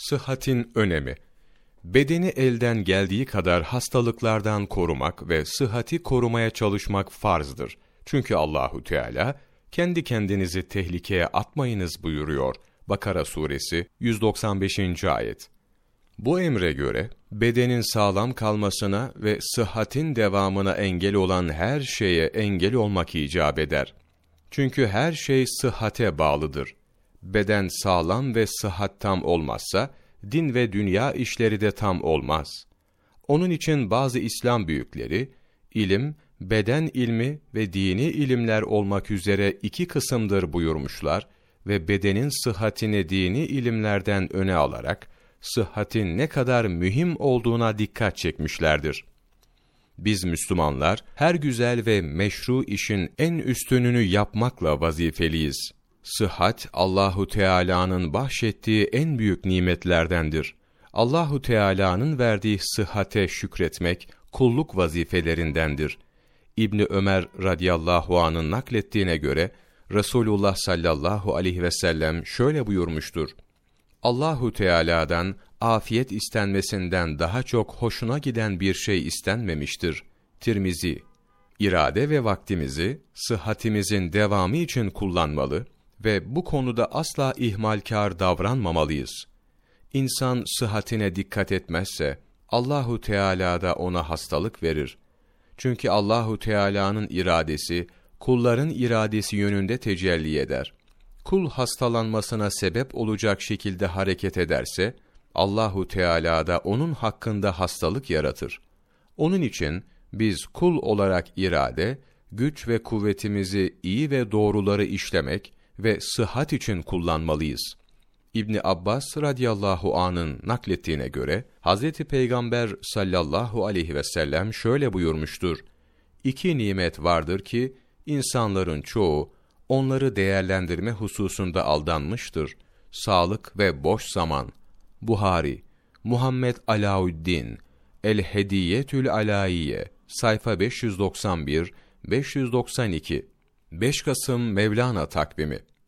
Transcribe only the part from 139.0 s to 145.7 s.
Alaiye, sayfa 591, 592. 5 Kasım Mevlana takvimi